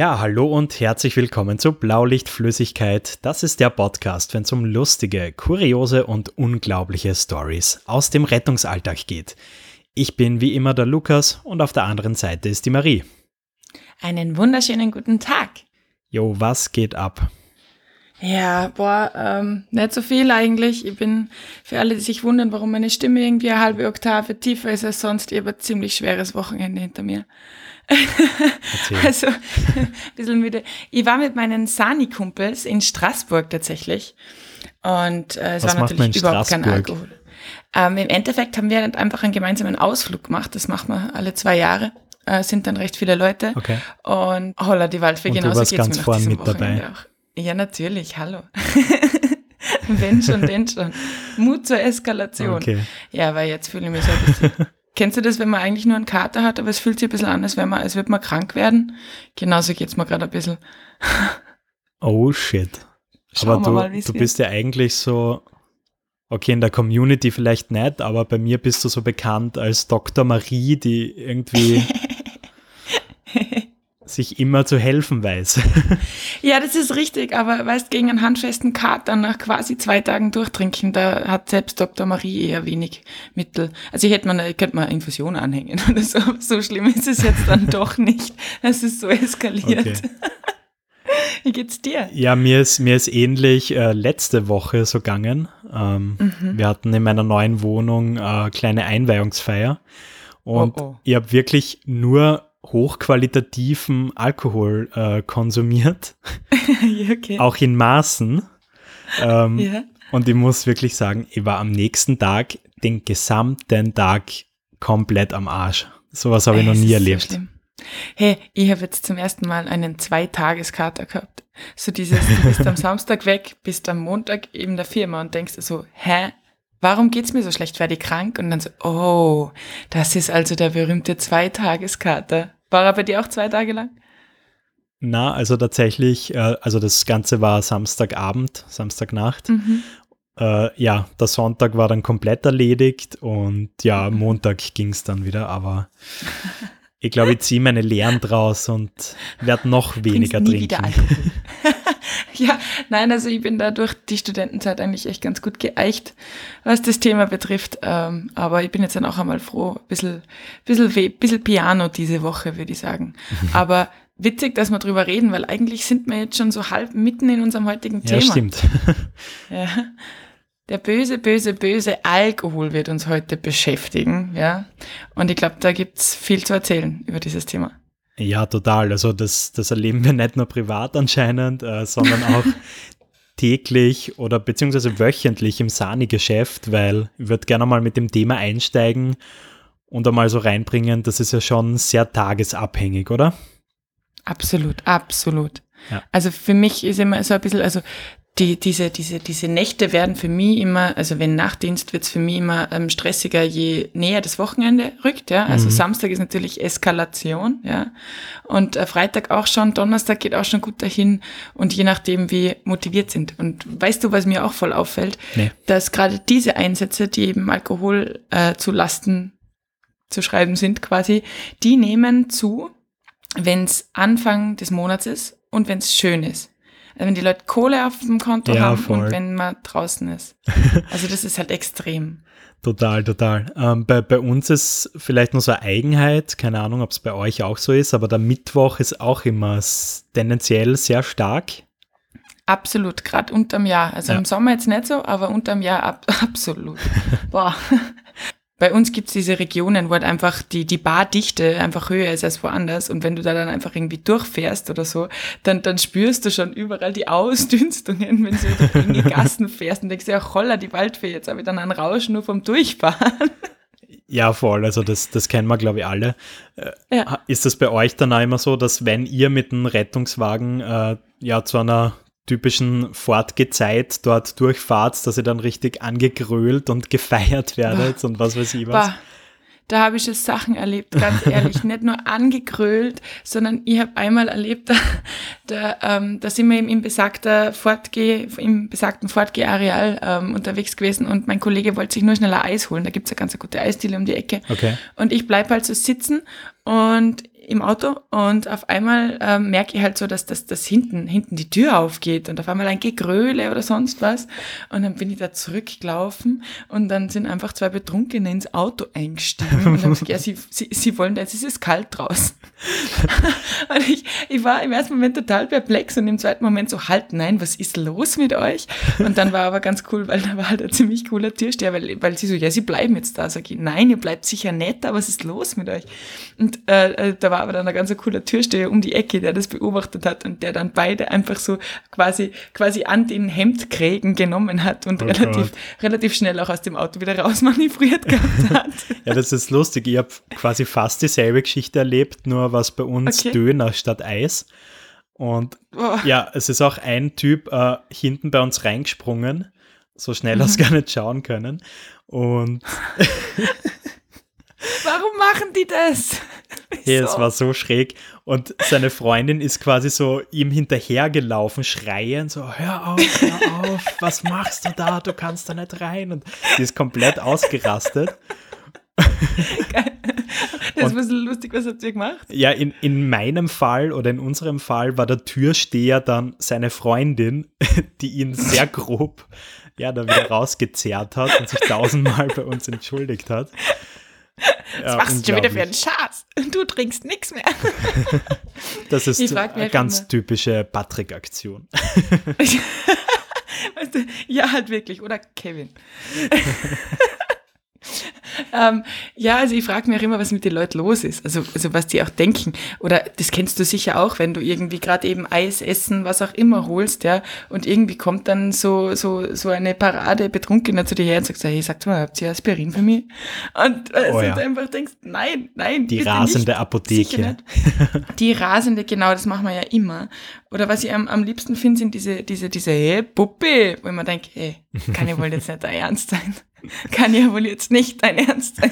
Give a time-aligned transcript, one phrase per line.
[0.00, 3.18] Ja, hallo und herzlich willkommen zu Blaulichtflüssigkeit.
[3.20, 9.06] Das ist der Podcast, wenn es um lustige, kuriose und unglaubliche Stories aus dem Rettungsalltag
[9.06, 9.36] geht.
[9.92, 13.04] Ich bin wie immer der Lukas und auf der anderen Seite ist die Marie.
[14.00, 15.50] Einen wunderschönen guten Tag.
[16.08, 17.30] Jo, was geht ab?
[18.22, 20.86] Ja, boah, ähm, nicht so viel eigentlich.
[20.86, 21.28] Ich bin,
[21.62, 25.02] für alle, die sich wundern, warum meine Stimme irgendwie eine halbe Oktave tiefer ist als
[25.02, 27.26] sonst, ich habe ein ziemlich schweres Wochenende hinter mir.
[29.04, 30.62] Also, ein bisschen müde.
[30.90, 34.14] Ich war mit meinen Sani-Kumpels in Straßburg tatsächlich.
[34.82, 36.62] Und äh, es Was war natürlich überhaupt Straßburg?
[36.64, 37.08] kein Alkohol.
[37.74, 40.54] Ähm, Im Endeffekt haben wir einfach einen gemeinsamen Ausflug gemacht.
[40.54, 41.92] Das machen wir alle zwei Jahre.
[42.26, 43.52] Äh, sind dann recht viele Leute.
[43.54, 43.78] Okay.
[44.02, 46.52] Und holla die Waldfee, Und genauso geht's ganz mir nach diesem mit dabei.
[46.60, 47.06] Wochenende auch.
[47.36, 48.42] Ja, natürlich, hallo.
[49.88, 50.92] Wenn schon, denn schon.
[51.36, 52.54] Mut zur Eskalation.
[52.54, 52.78] Okay.
[53.12, 54.66] Ja, weil jetzt fühle ich mich so ein bisschen.
[54.96, 57.12] Kennst du das, wenn man eigentlich nur einen Kater hat, aber es fühlt sich ein
[57.12, 58.96] bisschen an, als, wenn man, als würde man krank werden?
[59.36, 60.58] Genauso geht's mir gerade ein bisschen.
[62.02, 62.70] Oh shit.
[63.34, 65.42] Schauen aber du, mal, du bist ja eigentlich so,
[66.30, 70.24] okay, in der Community vielleicht nicht, aber bei mir bist du so bekannt als Dr.
[70.24, 71.82] Marie, die irgendwie
[74.14, 75.60] sich immer zu helfen weiß.
[76.42, 80.92] Ja, das ist richtig, aber weißt, gegen einen handfesten Kater nach quasi zwei Tagen durchtrinken,
[80.92, 82.06] da hat selbst Dr.
[82.06, 83.02] Marie eher wenig
[83.34, 83.70] Mittel.
[83.92, 86.18] Also ich hätte man, ich könnte mal eine Infusion anhängen oder so.
[86.38, 88.32] So schlimm ist es jetzt dann doch nicht.
[88.62, 89.80] Es ist so eskaliert.
[89.80, 89.92] Okay.
[91.42, 92.08] Wie geht's dir?
[92.12, 95.48] Ja, mir ist, mir ist ähnlich äh, letzte Woche so gegangen.
[95.72, 96.58] Ähm, Mhm.
[96.58, 99.80] Wir hatten in meiner neuen Wohnung äh, kleine Einweihungsfeier
[100.44, 100.96] und Oh, oh.
[101.04, 106.16] ich habe wirklich nur hochqualitativen Alkohol äh, konsumiert,
[106.82, 107.38] ja, okay.
[107.38, 108.42] auch in Maßen.
[109.20, 109.84] Ähm, ja.
[110.12, 114.30] Und ich muss wirklich sagen, ich war am nächsten Tag den gesamten Tag
[114.78, 115.86] komplett am Arsch.
[116.12, 117.30] Sowas habe ich noch Es nie erlebt.
[117.30, 117.38] So
[118.16, 121.44] hey, ich habe jetzt zum ersten Mal einen Zweitageskater gehabt.
[121.76, 125.56] So dieses, du bist am Samstag weg, bist am Montag in der Firma und denkst
[125.56, 126.32] dir so, hä,
[126.80, 127.78] warum geht's mir so schlecht?
[127.80, 128.38] Werde ich krank?
[128.38, 129.50] Und dann so, oh,
[129.90, 132.50] das ist also der berühmte Zweitageskater.
[132.70, 133.90] War er bei dir auch zwei Tage lang?
[135.00, 139.48] Na, also tatsächlich, äh, also das Ganze war Samstagabend, Samstagnacht.
[139.48, 139.82] Mhm.
[140.38, 144.18] Äh, ja, der Sonntag war dann komplett erledigt und ja, Mhm.
[144.18, 145.88] Montag ging es dann wieder, aber
[146.98, 148.92] ich glaube, ich ziehe meine Lehren draus und
[149.40, 150.84] werde noch weniger trinken.
[152.34, 152.58] Ja,
[152.88, 156.14] nein, also ich bin da durch die Studentenzeit eigentlich echt ganz gut geeicht,
[156.64, 157.78] was das Thema betrifft.
[157.82, 160.22] Ähm, aber ich bin jetzt dann auch einmal froh, ein bisschen,
[160.64, 163.14] bisschen, weh- bisschen Piano diese Woche, würde ich sagen.
[163.52, 167.28] aber witzig, dass wir drüber reden, weil eigentlich sind wir jetzt schon so halb mitten
[167.28, 168.32] in unserem heutigen Ja, Thema.
[168.32, 168.62] stimmt.
[169.50, 169.66] Ja.
[170.68, 174.66] Der böse, böse, böse Alkohol wird uns heute beschäftigen, ja.
[175.16, 177.72] Und ich glaube, da gibt's viel zu erzählen über dieses Thema.
[178.20, 178.92] Ja, total.
[178.92, 182.44] Also das, das erleben wir nicht nur privat anscheinend, äh, sondern auch
[183.36, 189.16] täglich oder beziehungsweise wöchentlich im Sani-Geschäft, weil ich würde gerne mal mit dem Thema einsteigen
[189.86, 193.32] und einmal so reinbringen, das ist ja schon sehr tagesabhängig, oder?
[194.26, 195.62] Absolut, absolut.
[195.90, 196.02] Ja.
[196.12, 197.80] Also für mich ist immer so ein bisschen, also
[198.40, 202.38] die, diese, diese, diese Nächte werden für mich immer, also wenn Nachtdienst wird's für mich
[202.38, 205.44] immer ähm, stressiger, je näher das Wochenende rückt, ja.
[205.44, 205.70] Also Mhm.
[205.70, 207.92] Samstag ist natürlich Eskalation, ja.
[208.44, 211.20] Und äh, Freitag auch schon, Donnerstag geht auch schon gut dahin
[211.52, 213.38] und je nachdem, wie motiviert sind.
[213.38, 215.18] Und weißt du, was mir auch voll auffällt?
[215.36, 215.52] Nee.
[215.66, 219.38] Dass gerade diese Einsätze, die eben Alkohol äh, zu Lasten
[220.08, 221.22] zu schreiben sind quasi,
[221.62, 222.70] die nehmen zu,
[223.36, 226.49] wenn es Anfang des Monats ist und wenn es schön ist.
[227.06, 228.98] Wenn die Leute Kohle auf dem Konto Ja, haben voll.
[229.06, 230.36] und wenn man draußen ist.
[230.92, 232.22] Also das ist halt extrem.
[232.62, 233.46] Total, total.
[233.56, 237.14] Ähm, bei, bei uns ist vielleicht nur so eine Eigenheit, keine Ahnung, ob es bei
[237.14, 239.60] euch auch so ist, aber der Mittwoch ist auch immer
[240.12, 241.52] tendenziell sehr stark.
[242.44, 243.94] Absolut, gerade unterm Jahr.
[243.94, 244.18] Also Ja.
[244.18, 246.78] im Sommer jetzt nicht so, aber unterm Jahr ab, absolut.
[247.30, 247.54] Boah.
[248.60, 252.42] Bei uns gibt's diese Regionen, wo halt einfach die, die Bardichte einfach höher ist als
[252.42, 252.90] woanders.
[252.90, 255.08] Und wenn du da dann einfach irgendwie durchfährst oder so,
[255.42, 259.88] dann, dann spürst du schon überall die Ausdünstungen, wenn du durch irgendwie Gassen fährst und
[259.88, 263.30] denkst dir, ja, holla, die Waldfee, jetzt habe ich dann einen Rausch nur vom Durchfahren.
[264.06, 264.64] Ja, voll.
[264.64, 266.14] Also das, das kennen wir, glaube ich, alle.
[266.92, 267.20] Ja.
[267.28, 270.96] Ist das bei euch dann auch immer so, dass wenn ihr mit dem Rettungswagen äh,
[271.20, 271.94] ja zu einer
[272.26, 278.54] typischen Fortgezeit dort durchfahrt, dass ihr dann richtig angegrölt und gefeiert werdet und was weiß
[278.54, 278.88] ich was?
[278.88, 278.94] Bah,
[279.70, 281.62] da habe ich schon Sachen erlebt, ganz ehrlich.
[281.64, 284.74] Nicht nur angegrölt, sondern ich habe einmal erlebt, da,
[285.46, 291.06] da, ähm, da sind wir eben im, besagter Fortgeh, im besagten Fortgehareal ähm, unterwegs gewesen
[291.06, 292.82] und mein Kollege wollte sich nur schneller Eis holen.
[292.82, 294.40] Da ja ganz eine gute Eisdiele um die Ecke.
[294.48, 294.76] Okay.
[294.96, 296.22] Und ich bleib halt so sitzen
[296.64, 301.08] und im Auto und auf einmal ähm, merke ich halt so, dass das, das hinten,
[301.08, 304.28] hinten die Tür aufgeht und auf einmal ein Gegröle oder sonst was.
[304.70, 309.66] Und dann bin ich da zurückgelaufen und dann sind einfach zwei Betrunkene ins Auto eingestiegen
[309.66, 312.36] und haben gesagt, ja, sie, sie, sie wollen, jetzt ist es kalt draußen.
[313.68, 317.12] und ich, ich war im ersten Moment total perplex und im zweiten Moment so, halt,
[317.12, 318.68] nein, was ist los mit euch?
[319.00, 322.00] Und dann war aber ganz cool, weil da war halt ein ziemlich cooler Türsteher, weil,
[322.00, 323.28] weil sie so, ja, sie bleiben jetzt da.
[323.28, 325.84] Sag ich, nein, ihr bleibt sicher nett, aber was ist los mit euch?
[326.38, 329.32] Und äh, äh, da war aber dann ein ganz cooler Türsteher um die Ecke, der
[329.32, 331.58] das beobachtet hat und der dann beide einfach so
[331.90, 335.52] quasi, quasi an den Hemdkrägen genommen hat und oh relativ,
[335.82, 338.70] relativ schnell auch aus dem Auto wieder rausmanövriert gehabt hat.
[339.04, 339.86] ja, das ist lustig.
[339.86, 343.32] Ich habe quasi fast dieselbe Geschichte erlebt, nur was bei uns okay.
[343.32, 344.46] Döner statt Eis.
[345.14, 345.98] Und oh.
[346.04, 349.52] ja, es ist auch ein Typ äh, hinten bei uns reingesprungen.
[349.94, 350.42] So schnell mhm.
[350.42, 351.62] hast du gar nicht schauen können.
[352.06, 352.64] Und
[354.84, 356.12] Warum machen die das?
[356.84, 357.94] Hey, es war so schräg.
[358.24, 364.22] Und seine Freundin ist quasi so ihm hinterhergelaufen, schreiend, so, hör auf, hör auf, was
[364.24, 365.00] machst du da?
[365.00, 366.10] Du kannst da nicht rein.
[366.10, 366.24] Und
[366.56, 368.16] die ist komplett ausgerastet.
[368.96, 369.84] Geil.
[370.76, 372.26] Das war so lustig, was habt ihr gemacht?
[372.30, 377.48] Ja, in, in meinem Fall oder in unserem Fall war der Türsteher dann seine Freundin,
[378.00, 379.26] die ihn sehr grob
[379.78, 383.50] ja, da wieder rausgezerrt hat und sich tausendmal bei uns entschuldigt hat.
[384.82, 386.26] Was ja, machst du schon wieder für einen Schatz?
[386.50, 387.44] Du trinkst nichts mehr.
[388.90, 391.66] Das ist eine halt ganz typische Patrick-Aktion.
[394.28, 395.00] ja, halt wirklich.
[395.00, 395.70] Oder Kevin.
[398.52, 398.84] ähm,
[399.16, 401.24] ja, also ich frage mich auch immer, was mit den Leuten los ist.
[401.24, 402.52] Also, also was die auch denken.
[402.78, 406.34] Oder das kennst du sicher auch, wenn du irgendwie gerade eben Eis essen, was auch
[406.34, 411.04] immer holst, ja, und irgendwie kommt dann so, so, so eine Parade Betrunkener zu dir
[411.04, 413.04] her und sagt, hey, sag mal, habt ihr Aspirin für mich?
[413.54, 414.34] Und also oh, ja.
[414.34, 415.86] du einfach denkst, nein, nein.
[415.86, 416.60] Die rasende nicht.
[416.60, 417.36] Apotheke.
[418.18, 420.08] Die rasende, genau, das machen wir ja immer.
[420.50, 423.94] Oder was ich am, am liebsten finde, sind diese, diese, diese, hey, Puppe, wo ich
[423.94, 424.56] mir denke, hey,
[424.92, 426.34] kann ja wohl jetzt nicht dein Ernst sein.
[426.90, 428.70] Kann ja wohl jetzt nicht dein Ernst sein.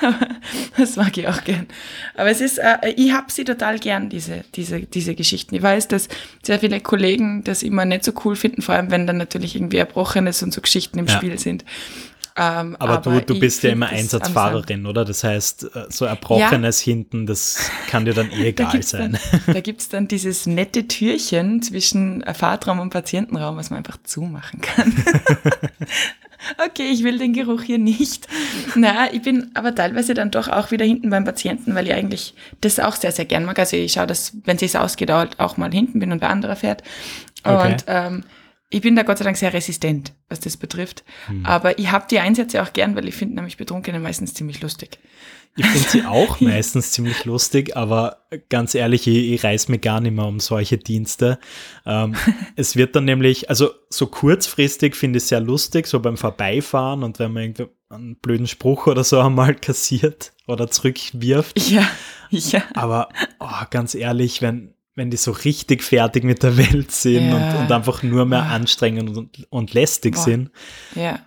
[0.76, 1.66] das mag ich auch gern.
[2.14, 5.54] Aber es ist, äh, ich habe sie total gern, diese, diese, diese Geschichten.
[5.54, 6.08] Ich weiß, dass
[6.42, 9.78] sehr viele Kollegen das immer nicht so cool finden, vor allem wenn dann natürlich irgendwie
[9.78, 11.16] Erbrochenes und so Geschichten im ja.
[11.16, 11.64] Spiel sind.
[12.36, 15.04] Ähm, aber, aber, du, du bist ja immer Einsatzfahrerin, oder?
[15.04, 16.92] Das heißt, äh, so Erbrochenes ja.
[16.92, 19.18] hinten, das kann dir dann eh egal da sein.
[19.44, 23.98] Dann, da gibt es dann dieses nette Türchen zwischen Fahrtraum und Patientenraum, was man einfach
[24.04, 24.94] zumachen kann.
[26.64, 28.28] Okay, ich will den Geruch hier nicht.
[28.74, 32.34] Na, ich bin aber teilweise dann doch auch wieder hinten beim Patienten, weil ich eigentlich
[32.60, 33.58] das auch sehr, sehr gern mag.
[33.58, 36.82] Also ich schaue, dass, wenn es ausgeht, auch mal hinten bin und der andere fährt.
[37.44, 37.72] Okay.
[37.72, 38.24] Und ähm,
[38.70, 41.04] ich bin da Gott sei Dank sehr resistent, was das betrifft.
[41.26, 41.44] Hm.
[41.44, 44.98] Aber ich habe die Einsätze auch gern, weil ich finde nämlich Betrunkene meistens ziemlich lustig.
[45.56, 50.00] Ich finde sie auch meistens ziemlich lustig, aber ganz ehrlich, ich, ich reiß mir gar
[50.00, 51.38] nicht mehr um solche Dienste.
[51.84, 52.14] Ähm,
[52.56, 57.02] es wird dann nämlich, also so kurzfristig finde ich es sehr lustig, so beim Vorbeifahren
[57.02, 61.58] und wenn man irgendwie einen blöden Spruch oder so einmal kassiert oder zurückwirft.
[61.68, 61.88] Ja,
[62.30, 62.62] ja.
[62.74, 63.08] Aber
[63.40, 67.36] oh, ganz ehrlich, wenn, wenn die so richtig fertig mit der Welt sind ja.
[67.36, 68.50] und, und, einfach nur mehr Boah.
[68.50, 70.22] anstrengend und, und lästig Boah.
[70.22, 70.50] sind.
[70.94, 71.20] Ja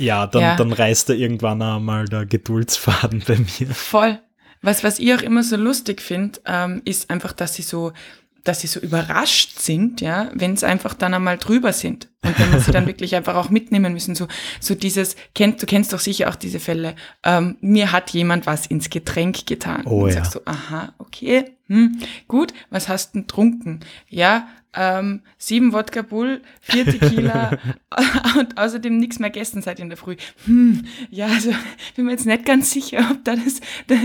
[0.00, 0.56] ja, dann, ja.
[0.56, 3.74] dann reißt da irgendwann einmal der Geduldsfaden bei mir.
[3.74, 4.18] Voll.
[4.62, 7.92] Was, was ich auch immer so lustig finde, ähm, ist einfach, dass sie so,
[8.44, 12.08] dass sie so überrascht sind, ja, wenn es einfach dann einmal drüber sind.
[12.22, 14.14] Und wenn sie dann wirklich einfach auch mitnehmen müssen.
[14.14, 14.28] So,
[14.60, 18.66] so dieses, kennt, du kennst doch sicher auch diese Fälle, ähm, mir hat jemand was
[18.66, 19.82] ins Getränk getan.
[19.86, 20.16] Oh, und ja.
[20.16, 23.80] sagst du, aha, okay, hm, gut, was hast du denn trunken?
[24.08, 27.58] Ja, ähm, sieben Wodka Bull, vier Tequila
[28.38, 30.16] und außerdem nichts mehr gegessen seit in der Früh.
[30.44, 31.50] Hm, ja, also
[31.96, 33.60] bin mir jetzt nicht ganz sicher, ob da das,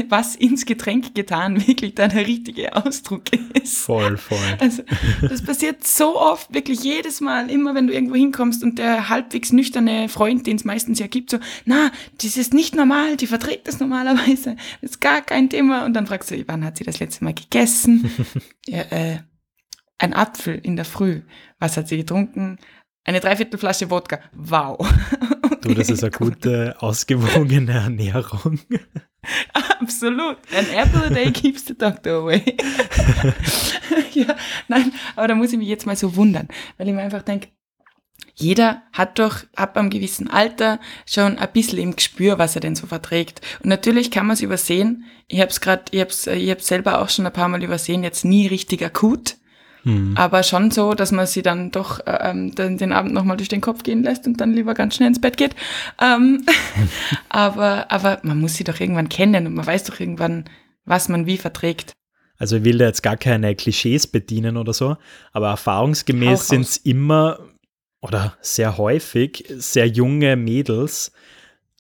[0.10, 3.78] was ins Getränk getan wirklich da der richtige Ausdruck ist.
[3.78, 4.38] Voll, voll.
[4.60, 4.84] Also
[5.22, 9.52] das passiert so oft, wirklich jedes Mal, immer wenn du irgendwo hinkommst und der halbwegs
[9.52, 11.92] nüchterne Freund, den es meistens ja gibt, so, na,
[12.22, 15.86] das ist nicht normal, die verträgt das normalerweise, das ist gar kein Thema.
[15.86, 18.10] Und dann fragst du, wann hat sie das letzte Mal gegessen?
[18.68, 19.18] ja, äh,
[19.98, 21.22] ein Apfel in der Früh.
[21.60, 22.58] Was hat sie getrunken?
[23.04, 24.20] Eine Dreiviertelflasche Wodka.
[24.34, 24.78] Wow.
[25.62, 28.60] Du, das ist eine gute, ausgewogene Ernährung.
[29.80, 30.38] Absolut.
[30.56, 32.44] An apple a day keeps the doctor away.
[34.14, 34.36] ja,
[34.68, 36.48] nein, aber da muss ich mich jetzt mal so wundern,
[36.78, 37.48] weil ich mir einfach denke,
[38.36, 42.75] jeder hat doch ab einem gewissen Alter schon ein bisschen im Gespür, was er denn
[42.75, 43.42] so verträgt.
[43.64, 45.06] Und natürlich kann man es übersehen.
[45.28, 47.64] Ich habe es gerade, ich habe es ich hab's selber auch schon ein paar Mal
[47.64, 49.38] übersehen, jetzt nie richtig akut.
[49.86, 50.18] Mhm.
[50.18, 53.50] Aber schon so, dass man sie dann doch äh, ähm, den, den Abend nochmal durch
[53.50, 55.56] den Kopf gehen lässt und dann lieber ganz schnell ins Bett geht.
[56.01, 56.44] Ähm,
[57.30, 60.46] aber, aber man muss sie doch irgendwann kennen und man weiß doch irgendwann,
[60.86, 61.94] was man wie verträgt.
[62.38, 64.98] Also ich will da jetzt gar keine Klischees bedienen oder so,
[65.32, 67.39] aber erfahrungsgemäß sind es immer
[68.01, 71.12] oder sehr häufig sehr junge Mädels,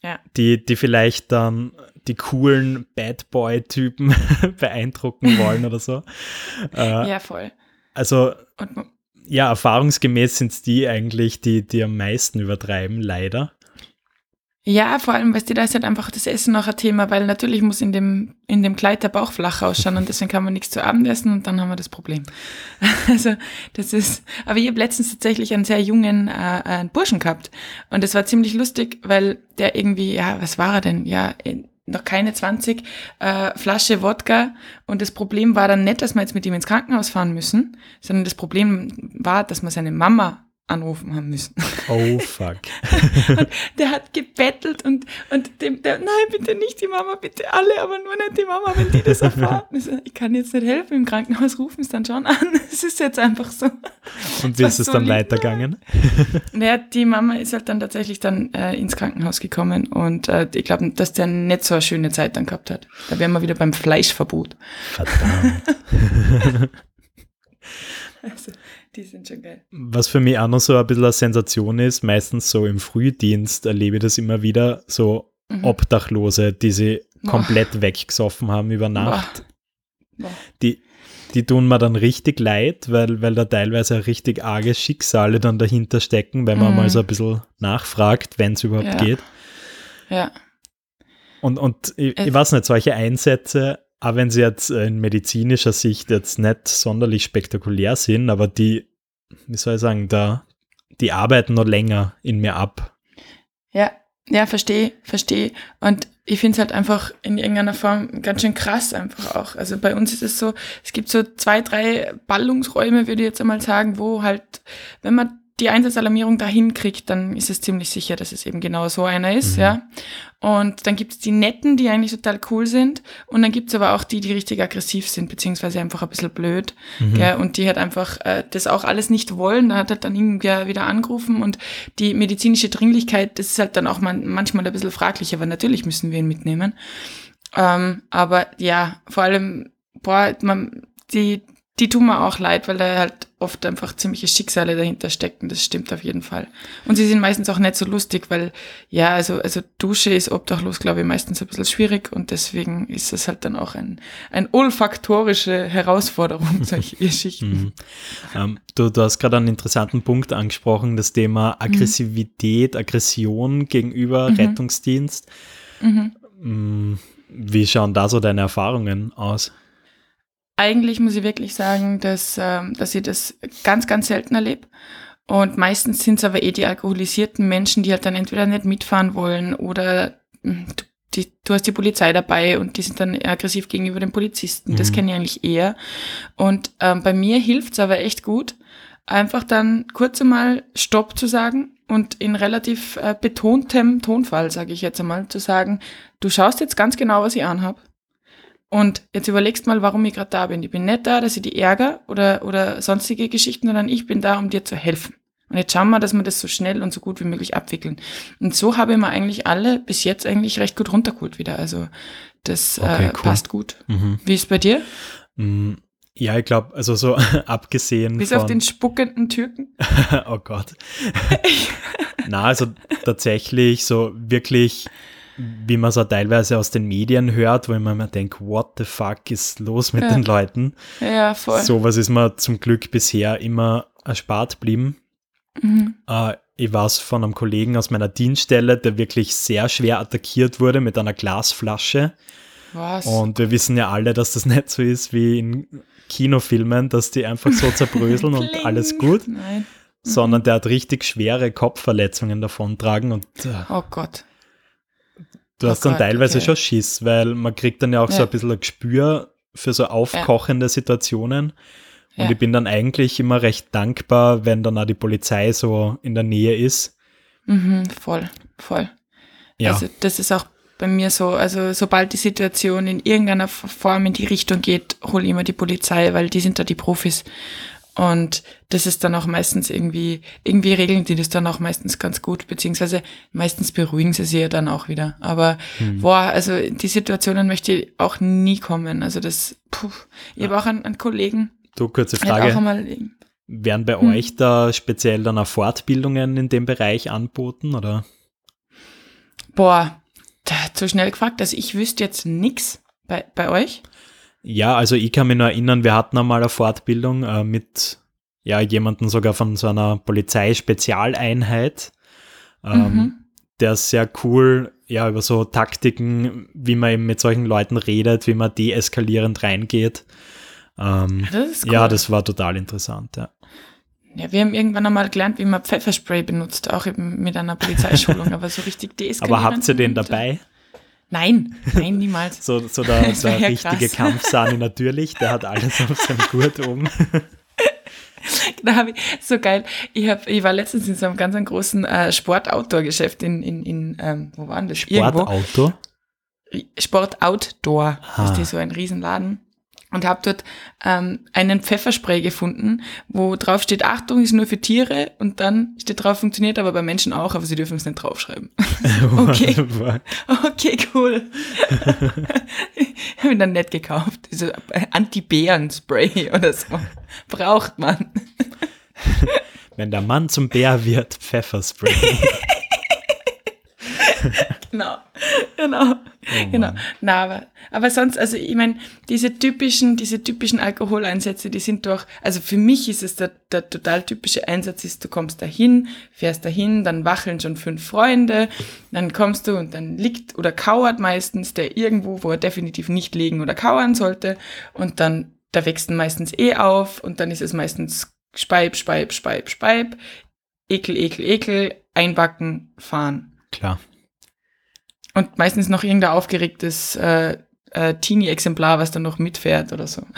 [0.01, 0.19] Ja.
[0.37, 1.73] die, die vielleicht dann
[2.07, 4.15] die coolen Bad Boy-Typen
[4.59, 6.03] beeindrucken wollen oder so.
[6.75, 7.51] Äh, Ja, voll.
[7.95, 8.33] Also
[9.27, 13.51] ja, erfahrungsgemäß sind es die eigentlich, die, die am meisten übertreiben, leider.
[14.67, 17.27] Ja, vor allem, weißt du, da ist halt einfach das Essen noch ein Thema, weil
[17.27, 20.53] natürlich muss in dem, in dem Kleid der Bauch flach ausschauen und deswegen kann man
[20.53, 22.23] nichts zu Abend essen und dann haben wir das Problem.
[23.07, 23.35] Also,
[23.73, 27.51] das ist, aber ich habe letztens tatsächlich einen sehr jungen äh, einen Burschen gehabt
[27.91, 31.05] und das war ziemlich lustig, weil der irgendwie, ja, was war er denn?
[31.05, 32.83] Ja, in- noch keine 20,
[33.19, 34.53] äh, Flasche Wodka.
[34.85, 37.77] Und das Problem war dann nicht, dass wir jetzt mit ihm ins Krankenhaus fahren müssen,
[38.01, 41.53] sondern das Problem war, dass wir seine Mama anrufen haben müssen.
[41.87, 42.57] Oh fuck.
[43.77, 47.99] Der hat gebettelt und, und dem, der, nein, bitte nicht die Mama, bitte alle, aber
[47.99, 49.63] nur nicht die Mama, wenn die das erfahren.
[50.03, 52.35] Ich, kann jetzt nicht helfen, im Krankenhaus rufen es dann schon an.
[52.71, 53.67] Es ist jetzt einfach so.
[54.43, 55.77] Und wie ist es so dann weitergegangen?
[56.51, 60.65] Naja, die Mama ist halt dann tatsächlich dann äh, ins Krankenhaus gekommen und äh, ich
[60.65, 62.87] glaube, dass der nicht so eine schöne Zeit dann gehabt hat.
[63.09, 64.57] Da wären wir wieder beim Fleischverbot.
[64.91, 65.63] Verdammt.
[68.21, 68.51] Also,
[68.95, 69.65] die sind schon geil.
[69.71, 73.65] Was für mich auch noch so ein bisschen eine Sensation ist, meistens so im Frühdienst
[73.65, 75.63] erlebe ich das immer wieder, so Mhm.
[75.63, 77.29] Obdachlose, die sie Boah.
[77.31, 79.45] komplett weggesoffen haben über Nacht.
[80.17, 80.31] Boah.
[80.63, 80.81] Die,
[81.35, 85.99] die tun mir dann richtig leid, weil, weil da teilweise richtig arge Schicksale dann dahinter
[85.99, 86.77] stecken, wenn man Mhm.
[86.77, 88.97] mal so ein bisschen nachfragt, wenn es überhaupt Ja.
[88.97, 89.19] geht.
[90.09, 90.31] Ja,
[91.41, 95.73] Und, und ich, ich weiß nicht, solche Einsätze, auch wenn sie jetzt äh, in medizinischer
[95.73, 98.87] Sicht jetzt nicht sonderlich spektakulär sind, aber die,
[99.47, 100.45] wie soll ich sagen, da,
[101.01, 102.95] die arbeiten noch länger in mir ab.
[103.71, 103.91] Ja,
[104.29, 105.51] ja, verstehe, verstehe.
[105.79, 109.55] Und ich finde es halt einfach in irgendeiner Form ganz schön krass einfach auch.
[109.55, 113.41] Also bei uns ist es so, es gibt so zwei, drei Ballungsräume, würde ich jetzt
[113.41, 114.61] einmal sagen, wo halt,
[115.03, 118.89] wenn man die Einsatzalarmierung dahin kriegt, dann ist es ziemlich sicher, dass es eben genau
[118.89, 119.61] so einer ist, Mhm.
[119.61, 119.81] ja.
[120.45, 123.01] Und dann gibt es die Netten, die eigentlich total cool sind.
[123.25, 126.29] Und dann gibt es aber auch die, die richtig aggressiv sind, beziehungsweise einfach ein bisschen
[126.29, 126.75] blöd.
[126.99, 127.15] Mhm.
[127.15, 129.69] Gell, und die halt einfach äh, das auch alles nicht wollen.
[129.69, 131.57] Da hat er dann irgendwer wieder angerufen und
[131.97, 135.83] die medizinische Dringlichkeit, das ist halt dann auch man, manchmal ein bisschen fraglich, aber natürlich
[135.83, 136.75] müssen wir ihn mitnehmen.
[137.55, 139.71] Ähm, aber ja, vor allem,
[140.03, 141.41] boah, man, die,
[141.79, 145.49] die tun mir auch leid, weil da halt oft einfach ziemliche Schicksale dahinter stecken.
[145.49, 146.47] Das stimmt auf jeden Fall.
[146.85, 148.53] Und sie sind meistens auch nicht so lustig, weil,
[148.89, 153.11] ja, also, also Dusche ist obdachlos, glaube ich, meistens ein bisschen schwierig und deswegen ist
[153.11, 153.99] es halt dann auch ein,
[154.31, 157.45] ein olfaktorische Herausforderung, solche Geschichten.
[157.55, 157.73] Mhm.
[158.33, 164.35] Ähm, du, du hast gerade einen interessanten Punkt angesprochen, das Thema Aggressivität, Aggression gegenüber Mhm.
[164.35, 165.29] Rettungsdienst.
[165.81, 166.15] Mhm.
[166.41, 166.93] Mm,
[167.29, 169.51] Wie schauen da so deine Erfahrungen aus?
[170.57, 174.67] Eigentlich muss ich wirklich sagen, dass, ähm, dass ich das ganz, ganz selten erlebe.
[175.27, 179.15] Und meistens sind es aber eh die alkoholisierten Menschen, die halt dann entweder nicht mitfahren
[179.15, 180.85] wollen oder mm, du,
[181.15, 184.75] die, du hast die Polizei dabei und die sind dann aggressiv gegenüber den Polizisten.
[184.75, 184.95] Das Mhm.
[184.95, 185.75] kenne ich eigentlich eher.
[186.35, 188.55] Und ähm, bei mir hilft's aber echt gut,
[189.05, 194.81] einfach dann kurz einmal Stopp zu sagen und in relativ äh, betontem Tonfall, sage ich
[194.81, 195.79] jetzt einmal, zu sagen,
[196.19, 197.79] du schaust jetzt ganz genau, was ich anhab.
[198.69, 200.63] Und jetzt überlegst mal, warum ich gerade da bin.
[200.63, 204.21] Ich bin nicht da, dass ich die ärger oder, oder sonstige Geschichten, sondern ich bin
[204.21, 205.15] da, um dir zu helfen.
[205.49, 207.97] Und jetzt schauen wir, dass wir das so schnell und so gut wie möglich abwickeln.
[208.39, 211.59] Und so habe ich mir eigentlich alle bis jetzt eigentlich recht gut runtergeholt wieder.
[211.59, 211.87] Also
[212.43, 213.21] das Okay, äh, cool.
[213.21, 213.75] passt gut.
[213.87, 214.19] Mhm.
[214.25, 214.81] Wie ist bei dir?
[215.35, 215.73] Mm,
[216.15, 218.39] Ja, ich glaube, also so abgesehen Bis von...
[218.39, 219.75] auf den spuckenden Türken?
[220.27, 220.73] oh Gott.
[222.27, 222.67] Na, also
[223.03, 224.87] tatsächlich so wirklich,
[225.37, 228.85] wie man so teilweise aus den Medien hört, wo ich mir immer denke, what the
[228.85, 230.13] fuck ist los mit Ja.
[230.13, 230.73] den Leuten?
[231.01, 231.61] Ja, voll.
[231.61, 234.97] Sowas ist mir zum Glück bisher immer erspart blieben.
[235.61, 235.95] Mhm.
[236.07, 240.79] Äh, ich weiß von einem Kollegen aus meiner Dienststelle, der wirklich sehr schwer attackiert wurde
[240.79, 242.13] mit einer Glasflasche.
[242.71, 243.05] Was?
[243.05, 245.67] Und wir wissen ja alle, dass das nicht so ist wie in
[246.07, 249.65] Kinofilmen, dass die einfach so zerbröseln und alles gut, Nein.
[250.03, 254.23] sondern der hat richtig schwere Kopfverletzungen davontragen und äh, Oh Gott.
[255.59, 256.45] Du Oh hast dann Gott, teilweise okay.
[256.45, 258.23] schon Schiss, weil man kriegt dann ja auch so Ja.
[258.25, 261.53] ein bisschen ein Gespür für so aufkochende Situationen.
[262.17, 262.31] Und Ja.
[262.31, 266.23] ich bin dann eigentlich immer recht dankbar, wenn dann auch die Polizei so in der
[266.23, 266.97] Nähe ist.
[267.45, 268.89] Mhm, voll, voll.
[269.57, 270.45] Ja, Also das ist auch
[270.77, 275.23] bei mir so, also sobald die Situation in irgendeiner Form in die Richtung geht, hole
[275.23, 277.23] ich immer die Polizei, weil die sind da die Profis.
[277.97, 282.21] Und das ist dann auch meistens irgendwie, irgendwie regeln die das dann auch meistens ganz
[282.21, 285.15] gut, beziehungsweise meistens beruhigen sie sich ja dann auch wieder.
[285.21, 286.01] Aber hm.
[286.01, 289.01] boah, also die Situationen möchte ich auch nie kommen.
[289.01, 289.89] Also das, puh,
[290.35, 290.49] ich ja.
[290.49, 291.51] habe auch einen, einen, Kollegen.
[291.77, 292.51] Du, kurze Frage.
[292.51, 292.85] Auch einmal,
[293.47, 294.09] Werden bei hm.
[294.09, 298.03] euch da speziell dann auch Fortbildungen in dem Bereich anboten, oder?
[299.55, 300.01] Boah,
[300.73, 301.41] zu schnell gefragt.
[301.41, 303.83] Also ich wüsste jetzt nichts bei, bei euch.
[304.47, 307.97] Ja, also ich kann mich nur erinnern, wir hatten einmal eine Fortbildung äh, mit
[308.43, 311.91] ja, jemanden sogar von so einer Polizeispezialeinheit,
[312.63, 313.13] ähm, mhm.
[313.59, 318.35] der sehr cool ja über so Taktiken, wie man eben mit solchen Leuten redet, wie
[318.35, 320.05] man deeskalierend reingeht.
[320.77, 321.73] Ähm, das cool.
[321.73, 323.29] Ja, das war total interessant, ja.
[324.13, 328.27] Ja, wir haben irgendwann einmal gelernt, wie man Pfefferspray benutzt, auch eben mit einer Polizeischulung,
[328.31, 329.43] aber so richtig deeskalierend.
[329.43, 330.39] Aber habt ihr den dabei?
[331.15, 332.45] Nein, nein, niemals.
[332.45, 336.89] so, so der, der ja richtige Kampfsani natürlich, der hat alles auf seinem Gurt oben.
[338.63, 342.11] da ich, so geil, ich, hab, ich war letztens in so einem ganz großen äh,
[342.11, 344.79] Sport-Outdoor-Geschäft in, in, in ähm, wo war denn das?
[344.79, 345.79] Sport-Outdoor?
[346.77, 348.37] Sport-Outdoor, ah.
[348.37, 349.39] ist so ein Riesenladen
[349.95, 350.43] und habe dort
[350.83, 356.03] ähm, einen Pfefferspray gefunden, wo drauf steht, Achtung, ist nur für Tiere und dann steht
[356.03, 358.49] drauf, funktioniert aber bei Menschen auch, aber sie dürfen es nicht draufschreiben.
[359.17, 359.55] okay.
[360.45, 361.23] okay, cool.
[363.25, 364.29] habe ihn dann nicht gekauft.
[364.31, 364.53] Diese
[364.91, 366.79] Anti-Bären-Spray oder so.
[367.27, 368.11] Braucht man.
[369.75, 371.93] Wenn der Mann zum Bär wird, Pfefferspray.
[374.71, 374.97] genau,
[375.57, 376.71] genau, oh genau.
[377.01, 378.77] Na, aber, aber sonst, also ich meine,
[379.09, 383.69] diese typischen, diese typischen Alkoholeinsätze, die sind doch, also für mich ist es der, der
[383.69, 388.49] total typische Einsatz ist, du kommst dahin, fährst dahin, dann wacheln schon fünf Freunde,
[388.91, 393.15] dann kommst du und dann liegt oder kauert meistens der irgendwo, wo er definitiv nicht
[393.15, 394.37] liegen oder kauern sollte
[394.73, 399.49] und dann, da wächst meistens eh auf und dann ist es meistens Speib, Speib, Speib,
[399.49, 399.97] Speib,
[400.69, 403.37] Ekel, Ekel, Ekel, einbacken, fahren.
[403.51, 403.79] Klar.
[405.15, 407.37] Und meistens noch irgendein aufgeregtes äh,
[407.71, 410.03] äh, Teenie-Exemplar, was dann noch mitfährt oder so.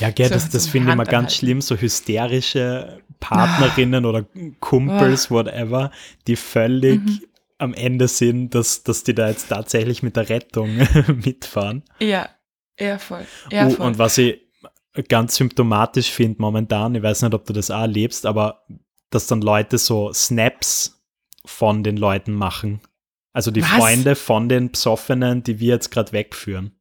[0.00, 4.08] Ja, gell, so, das, das finde ich immer ganz schlimm, so hysterische Partnerinnen ah.
[4.08, 4.24] oder
[4.58, 5.34] Kumpels, oh.
[5.34, 5.90] whatever,
[6.26, 7.20] die völlig mhm.
[7.58, 10.78] am Ende sind, dass, dass die da jetzt tatsächlich mit der Rettung
[11.24, 11.82] mitfahren.
[12.00, 12.30] Ja,
[12.76, 13.26] eher voll.
[13.50, 13.86] Eher oh, voll.
[13.86, 14.40] Und was ich
[15.08, 18.64] ganz symptomatisch finde momentan, ich weiß nicht, ob du das auch erlebst, aber
[19.10, 21.02] dass dann Leute so Snaps
[21.44, 22.80] von den Leuten machen
[23.34, 23.70] also die Was?
[23.70, 26.72] Freunde von den Psoffenen, die wir jetzt gerade wegführen.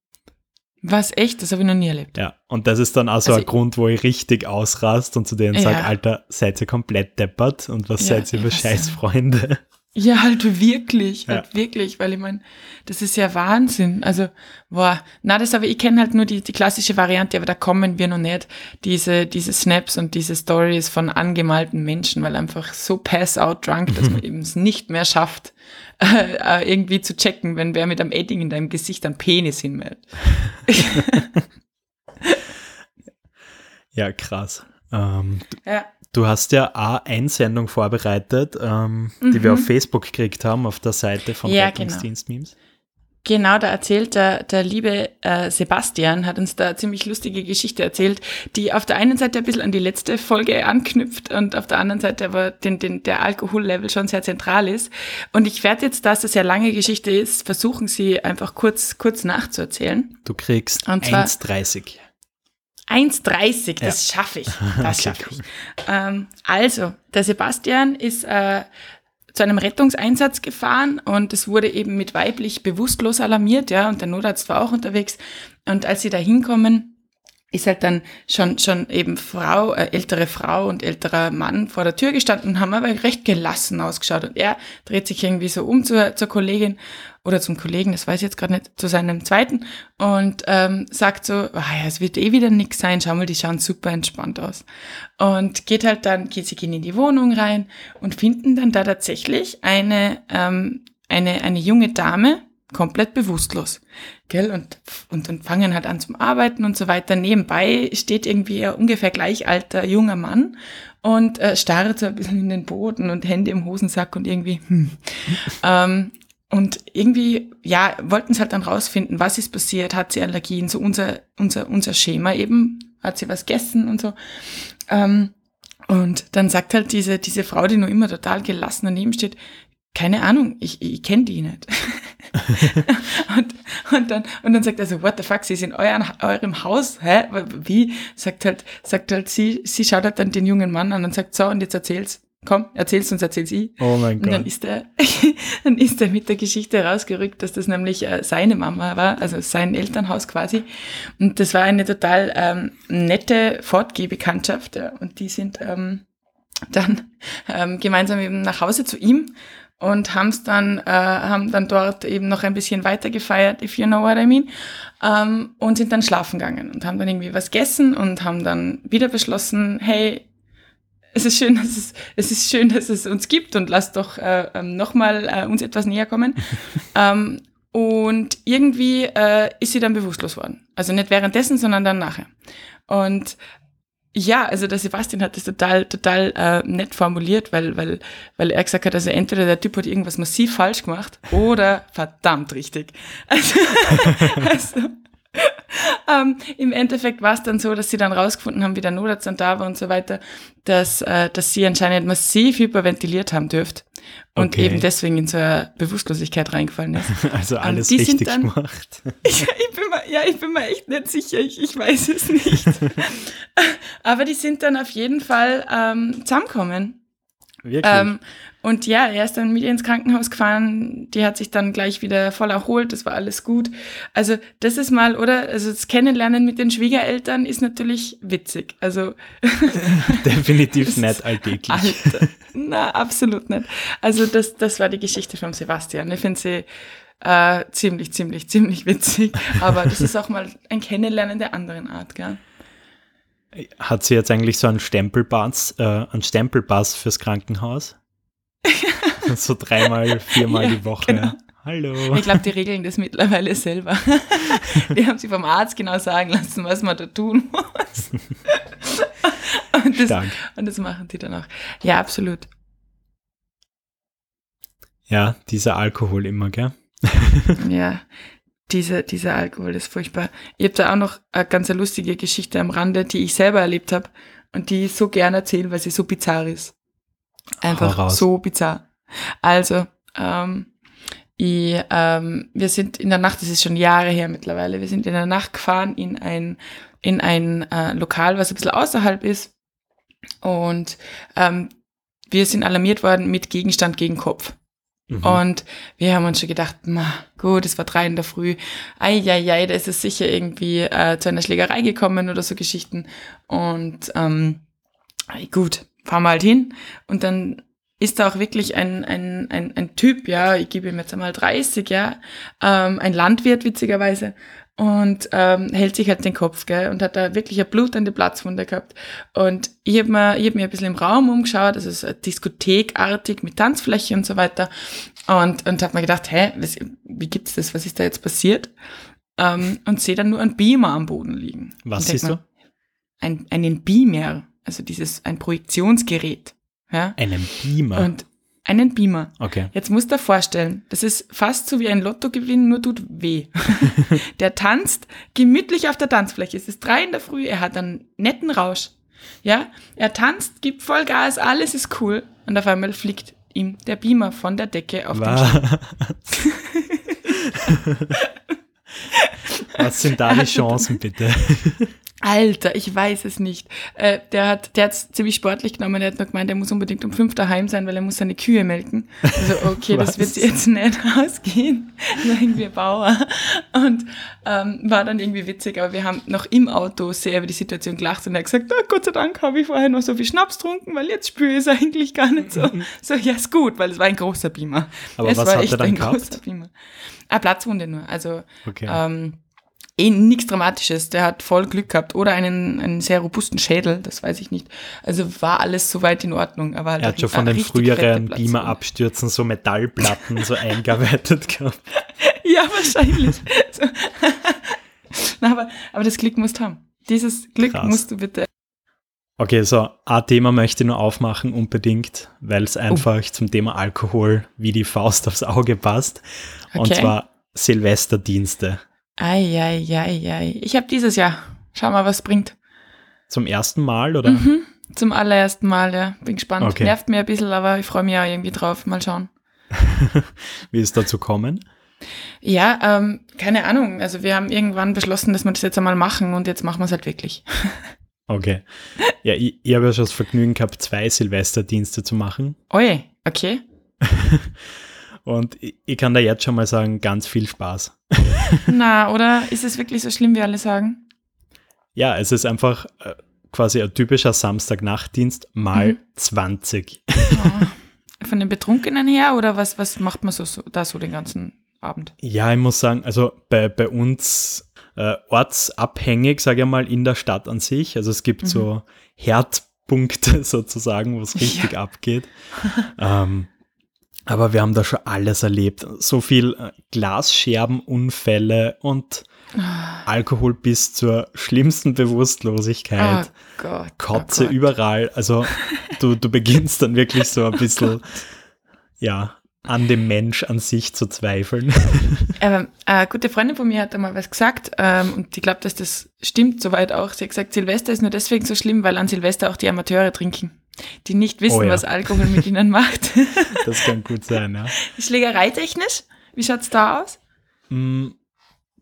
[0.83, 1.41] Was, echt?
[1.41, 2.17] Das habe ich noch nie erlebt.
[2.17, 5.35] Ja, und das ist dann also, also ein Grund, wo ich richtig ausrast und zu
[5.35, 5.61] denen ja.
[5.61, 9.59] sage, Alter, seid ihr komplett deppert und was ja, seid ihr für Scheißfreunde?
[9.95, 11.53] Ja, halt wirklich, halt ja.
[11.53, 12.41] wirklich, weil ich meine,
[12.85, 14.03] das ist ja Wahnsinn.
[14.03, 14.27] Also,
[14.71, 17.99] boah, na, das aber, ich kenne halt nur die, die klassische Variante, aber da kommen
[17.99, 18.47] wir noch nicht,
[18.85, 23.95] diese, diese Snaps und diese Stories von angemalten Menschen, weil einfach so pass out drunk,
[23.95, 25.53] dass man eben es nicht mehr schafft,
[26.39, 30.05] äh, irgendwie zu checken, wenn wer mit einem Edding in deinem Gesicht einen Penis hinmeldet.
[33.91, 34.65] ja, krass.
[34.91, 35.85] Ähm, ja.
[36.11, 39.31] Du hast ja eine Einsendung vorbereitet, ähm, mhm.
[39.31, 39.57] die wir mhm.
[39.57, 42.51] auf Facebook gekriegt haben, auf der Seite von ja, Rettungsdienst-Memes.
[42.51, 42.63] Genau.
[43.25, 47.81] Genau, da erzählt der, der liebe äh, Sebastian, hat uns da eine ziemlich lustige Geschichte
[47.81, 48.19] erzählt,
[48.57, 51.79] die auf der einen Seite ein bisschen an die letzte Folge anknüpft und auf der
[51.79, 54.91] anderen Seite aber den, den, der Alkohollevel schon sehr zentral ist.
[55.31, 58.97] Und ich werde jetzt, da es eine sehr lange Geschichte ist, versuchen, sie einfach kurz,
[58.97, 60.17] kurz nachzuerzählen.
[60.25, 61.99] Du kriegst 1,30.
[62.89, 64.15] 1,30, das ja.
[64.15, 64.47] schaffe ich.
[64.81, 65.39] Das okay, schaffe ich.
[65.87, 68.63] Ähm, also, der Sebastian ist äh,
[69.33, 74.07] zu einem Rettungseinsatz gefahren und es wurde eben mit weiblich bewusstlos alarmiert, ja, und der
[74.07, 75.17] Notarzt war auch unterwegs.
[75.67, 76.92] Und als sie da hinkommen,
[77.53, 81.95] ist halt dann schon, schon eben Frau, äh, ältere Frau und älterer Mann vor der
[81.95, 84.23] Tür gestanden und haben aber recht gelassen ausgeschaut.
[84.25, 86.77] Und er dreht sich irgendwie so um zur, zur Kollegin
[87.23, 89.65] oder zum Kollegen, das weiß ich jetzt gerade nicht, zu seinem zweiten
[89.97, 93.35] und ähm, sagt so, oh ja, es wird eh wieder nix sein, schau mal, die
[93.35, 94.65] schauen super entspannt aus.
[95.19, 97.67] Und geht halt dann, geht sie gehen in die Wohnung rein
[98.01, 102.41] und finden dann da tatsächlich eine, ähm, eine, eine junge Dame,
[102.73, 103.81] komplett bewusstlos.
[104.27, 104.51] Gell?
[104.51, 107.15] Und, und, und fangen halt an zum Arbeiten und so weiter.
[107.15, 110.57] Nebenbei steht irgendwie ein ungefähr gleich alter junger Mann
[111.01, 114.61] und äh, starrt so ein bisschen in den Boden und Hände im Hosensack und irgendwie,
[114.67, 114.91] hm.
[115.63, 116.11] ähm,
[116.49, 120.77] und irgendwie, ja, wollten sie halt dann rausfinden, was ist passiert, hat sie Allergien, so
[120.79, 124.13] unser, unser, unser Schema eben, hat sie was gegessen und so.
[124.87, 125.33] Ähm,
[125.87, 129.35] und dann sagt halt diese, diese Frau, die nur immer total gelassen daneben steht,
[129.95, 131.67] keine Ahnung, ich, ich kenne die nicht.
[133.37, 133.53] und,
[133.95, 136.63] und, dann, und dann sagt er so, what the fuck, sie ist in euren, eurem
[136.63, 136.99] Haus?
[137.01, 137.25] Hä?
[137.61, 137.93] Wie?
[138.15, 141.35] Sagt halt, sagt halt sie, sie schaut halt dann den jungen Mann an und sagt,
[141.35, 142.21] so, und jetzt erzähl's.
[142.45, 143.71] Komm, erzähl's uns, erzähl's ich.
[143.79, 144.27] Oh mein Gott.
[144.27, 144.85] Und dann ist er,
[145.63, 149.39] dann ist er mit der Geschichte rausgerückt, dass das nämlich äh, seine Mama war, also
[149.39, 150.63] sein Elternhaus quasi.
[151.19, 154.75] Und das war eine total ähm, nette Fortgehbekanntschaft.
[154.75, 154.91] Ja.
[154.99, 156.01] Und die sind ähm,
[156.71, 157.11] dann
[157.47, 159.33] ähm, gemeinsam eben nach Hause zu ihm
[159.79, 163.85] und haben's dann, äh, haben dann dort eben noch ein bisschen weiter gefeiert, if you
[163.85, 164.49] know what I mean,
[165.03, 168.79] ähm, und sind dann schlafen gegangen und haben dann irgendwie was gegessen und haben dann
[168.83, 170.25] wieder beschlossen, hey,
[171.13, 174.17] es ist schön, dass es, es ist schön, dass es uns gibt und lasst doch
[174.17, 176.35] äh, ähm, nochmal äh, uns etwas näher kommen.
[176.95, 180.67] ähm, und irgendwie äh, ist sie dann bewusstlos worden.
[180.75, 182.27] Also nicht währenddessen, sondern dann nachher.
[182.85, 183.35] Und
[184.15, 187.99] ja, also der Sebastian hat das total, total äh, nett formuliert, weil, weil,
[188.37, 192.53] weil er gesagt hat, also entweder der Typ hat irgendwas massiv falsch gemacht oder verdammt
[192.53, 192.93] richtig.
[193.27, 193.59] Also,
[194.49, 194.89] also
[196.07, 199.25] ähm, Im Endeffekt war es dann so, dass sie dann rausgefunden haben, wie der Notarzt
[199.25, 200.19] dann da war und so weiter,
[200.65, 203.83] dass, äh, dass sie anscheinend massiv hyperventiliert haben dürft
[204.35, 204.65] und Okay.
[204.65, 207.09] eben deswegen in so eine Bewusstlosigkeit reingefallen ist.
[207.33, 209.01] Also alles sind richtig dann- gemacht.
[209.25, 212.29] Ich, ich bin mir, ja, ich bin mir echt nicht sicher, ich, ich weiß es
[212.29, 212.65] nicht.
[214.03, 216.99] Aber die sind dann auf jeden Fall ähm, zusammengekommen.
[217.63, 217.93] Wirklich.
[217.93, 218.19] Ähm,
[218.61, 222.01] und ja, er ist dann mit ihr ins Krankenhaus gefahren, die hat sich dann gleich
[222.01, 223.69] wieder voll erholt, das war alles gut.
[224.13, 225.49] Also das ist mal, oder?
[225.49, 228.75] Also das Kennenlernen mit den Schwiegereltern ist natürlich witzig.
[228.81, 229.15] Also
[230.25, 231.69] Definitiv nicht alltäglich.
[231.69, 233.65] Alter, na, absolut nicht.
[234.01, 236.11] Also das, das war die Geschichte von Sebastian.
[236.11, 236.65] Ich finde sie
[237.21, 239.31] äh, ziemlich, ziemlich, ziemlich witzig.
[239.61, 242.37] Aber das ist auch mal ein Kennenlernen der anderen Art, gell?
[243.79, 247.95] Hat sie jetzt eigentlich so einen Stempelpass, äh, einen Stempelpass fürs Krankenhaus?
[249.35, 251.05] so dreimal, viermal Ja, die Woche.
[251.13, 251.31] genau.
[251.65, 252.15] Hallo.
[252.15, 253.97] Ich glaube, die regeln das mittlerweile selber.
[254.97, 258.11] Die haben sie vom Arzt genau sagen lassen, was man da tun muss.
[259.85, 260.27] Und das, Stark.
[260.55, 261.45] und das machen die dann auch.
[261.81, 262.47] Ja, absolut.
[265.05, 266.71] Ja, dieser Alkohol immer, gell?
[267.69, 268.01] Ja,
[268.71, 270.29] dieser, dieser Alkohol ist furchtbar.
[270.57, 273.91] Ich habe da auch noch eine ganz lustige Geschichte am Rande, die ich selber erlebt
[273.91, 274.09] habe
[274.53, 276.75] und die ich so gern erzähle, weil sie so bizarr ist.
[277.61, 278.89] Einfach so bizarr.
[279.41, 280.73] Also, ähm,
[281.35, 285.05] ich, ähm, wir sind in der Nacht, das ist schon Jahre her mittlerweile, wir sind
[285.05, 286.57] in der Nacht gefahren in ein,
[287.01, 289.53] in ein äh, Lokal, was ein bisschen außerhalb ist.
[290.41, 290.97] Und
[291.35, 291.69] ähm,
[292.29, 294.53] wir sind alarmiert worden mit Gegenstand gegen Kopf.
[295.07, 295.23] Mhm.
[295.23, 295.65] Und
[295.97, 297.05] wir haben uns schon gedacht, ma,
[297.37, 298.55] gut, es war drei in der Früh.
[298.99, 303.07] Eieiei, da ist es sicher irgendwie äh, zu einer Schlägerei gekommen oder so Geschichten.
[303.47, 304.61] Und ähm,
[305.27, 306.73] ei, gut, fahren wir halt hin.
[307.07, 307.61] Und dann
[308.03, 311.31] ist da auch wirklich ein, ein, ein, ein Typ, ja, ich gebe ihm jetzt einmal
[311.31, 312.17] 30, ja,
[312.61, 314.35] ähm, ein Landwirt witzigerweise.
[314.75, 318.65] Und ähm, hält sich halt den Kopf, gell, und hat da wirklich eine blutende Platzwunde
[318.65, 318.95] gehabt.
[319.33, 322.25] Und ich habe mir, ich hab mir ein bisschen im Raum umgeschaut, also es ist
[322.25, 324.69] diskothekartig mit Tanzfläche und so weiter.
[325.27, 327.73] Und, und habe mir gedacht, hä, was, wie gibt's das?
[327.73, 328.71] Was ist da jetzt passiert?
[329.37, 331.75] Ähm, und sehe dann nur einen Beamer am Boden liegen.
[331.85, 332.39] Was siehst du?
[333.21, 336.55] Ein, einen Beamer, also dieses, ein Projektionsgerät.
[336.93, 337.13] Ja?
[337.17, 337.99] Einen Beamer.
[337.99, 338.25] Und
[338.65, 339.33] einen Beamer.
[339.39, 339.67] okay.
[339.73, 343.47] Jetzt musst du dir vorstellen, das ist fast so wie ein Lottogewinn, nur tut weh.
[344.39, 346.55] der tanzt gemütlich auf der Tanzfläche.
[346.55, 348.91] Es ist drei in der Früh, er hat einen netten Rausch.
[349.41, 352.23] Ja, er tanzt, gibt Vollgas, alles ist cool.
[352.45, 355.69] Und auf einmal fliegt ihm der Beamer von der Decke auf den Schädel.
[355.69, 356.47] Was?
[359.77, 361.33] Was sind da die Chancen, bitte?
[362.25, 363.67] Alter, ich weiß es nicht.
[363.95, 365.99] Äh, der hat der hat's ziemlich sportlich genommen.
[365.99, 368.33] Der hat noch gemeint, er muss unbedingt um fünf daheim sein, weil er muss seine
[368.33, 369.09] Kühe melken.
[369.21, 371.91] Also okay, das wird jetzt nicht ausgehen.
[372.25, 373.17] Sagen wir Bauer.
[373.73, 374.05] Und
[374.45, 377.97] ähm, war dann irgendwie witzig, aber wir haben noch im Auto sehr über die Situation
[377.97, 380.25] gelacht und er hat gesagt, "Ah, Gott sei Dank habe ich vorher noch so viel
[380.25, 382.69] Schnaps getrunken, weil jetzt spüre ich es eigentlich gar nicht so.
[383.01, 384.87] So, ja, ist gut, weil es war ein großer Beamer.
[385.17, 386.17] Aber es was war hat er echt dann ein gehabt?
[386.17, 386.69] großer Beamer.
[387.29, 388.07] Eine Platzwunde nur.
[388.07, 388.87] Also Okay.
[388.89, 389.33] ähm,
[389.97, 391.09] eh nichts Dramatisches.
[391.09, 392.15] Der hat voll Glück gehabt.
[392.15, 394.67] Oder einen, einen sehr robusten Schädel, das weiß ich nicht.
[395.03, 396.75] Also war alles soweit in Ordnung.
[396.75, 398.25] Aber halt er hat schon von den früheren.
[398.29, 401.79] Beamer-Abstürzen so Metallplatten so eingearbeitet gehabt.
[402.43, 403.35] Ja, wahrscheinlich.
[403.71, 403.83] so.
[405.41, 406.77] Na, aber, aber das Glück musst du haben.
[407.09, 407.85] Dieses Glück Krass.
[407.87, 408.45] musst du bitte.
[409.37, 412.65] Okay, so ein Thema möchte ich nur aufmachen, unbedingt, weil Oh.
[412.65, 416.21] es einfach zum Thema Alkohol wie die Faust aufs Auge passt.
[416.73, 417.01] Und Okay.
[417.01, 418.79] zwar Silvesterdienste.
[419.15, 420.59] Eieieiei.
[420.61, 421.43] Ich habe dieses Jahr.
[421.73, 422.55] Schau mal, was bringt.
[423.27, 424.31] Zum ersten Mal, oder?
[424.31, 424.63] Mhm.
[424.95, 426.15] Zum allerersten Mal, ja.
[426.21, 426.65] Bin gespannt.
[426.65, 426.83] Okay.
[426.83, 428.85] Nervt mir ein bisschen, aber ich freue mich auch irgendwie drauf.
[428.85, 429.29] Mal schauen.
[430.71, 431.59] Wie ist dazu kommen?
[432.41, 434.01] Ja, ähm, keine Ahnung.
[434.01, 436.85] Also wir haben irgendwann beschlossen, dass wir das jetzt einmal machen und jetzt machen wir
[436.85, 437.43] es halt wirklich.
[438.25, 438.63] Okay.
[439.23, 442.55] Ja, ich, ich habe ja schon das Vergnügen gehabt, zwei Silvesterdienste zu machen.
[442.71, 443.59] Oje, okay.
[445.23, 447.97] Und ich, ich kann da jetzt schon mal sagen, ganz viel Spaß.
[448.67, 451.07] Na, oder ist es wirklich so schlimm, wie alle sagen?
[451.93, 453.13] Ja, es ist einfach äh,
[453.51, 455.97] quasi ein typischer Samstagnachtdienst mal Mhm.
[456.15, 457.03] 20.
[457.09, 458.25] Oh.
[458.27, 461.53] Von den Betrunkenen her oder was, was macht man so, so da so den ganzen
[461.81, 462.13] Abend?
[462.21, 467.15] Ja, ich muss sagen, also bei, bei uns äh, ortsabhängig, sage ich mal, in der
[467.15, 467.95] Stadt an sich.
[467.97, 468.47] Also es gibt Mhm.
[468.47, 468.81] so
[469.15, 472.27] Herdpunkte sozusagen, wo es richtig abgeht.
[472.99, 473.47] ähm,
[474.25, 475.85] aber wir haben da schon alles erlebt.
[475.99, 479.23] So viel äh, Glasscherbenunfälle und
[480.05, 483.27] Alkohol bis zur schlimmsten Bewusstlosigkeit.
[483.27, 483.97] Oh Gott.
[483.97, 485.11] Kotze oh überall.
[485.13, 485.45] Also
[485.99, 488.01] du, du beginnst dann wirklich so ein bisschen,
[488.97, 491.73] ja, an dem Mensch an sich zu zweifeln.
[492.41, 495.75] Aber eine gute Freundin von mir hat einmal was gesagt ähm, und ich glaube, dass
[495.75, 497.11] das stimmt soweit auch.
[497.11, 500.11] Sie hat gesagt, Silvester ist nur deswegen so schlimm, weil an Silvester auch die Amateure
[500.11, 500.51] trinken,
[501.07, 501.69] die nicht wissen, Oh ja.
[501.69, 503.11] was Alkohol mit ihnen macht.
[503.65, 504.65] Das kann gut sein, ja.
[504.99, 506.03] Schlägereitechnisch,
[506.35, 507.19] wie schaut's da aus?
[507.69, 508.09] Mm,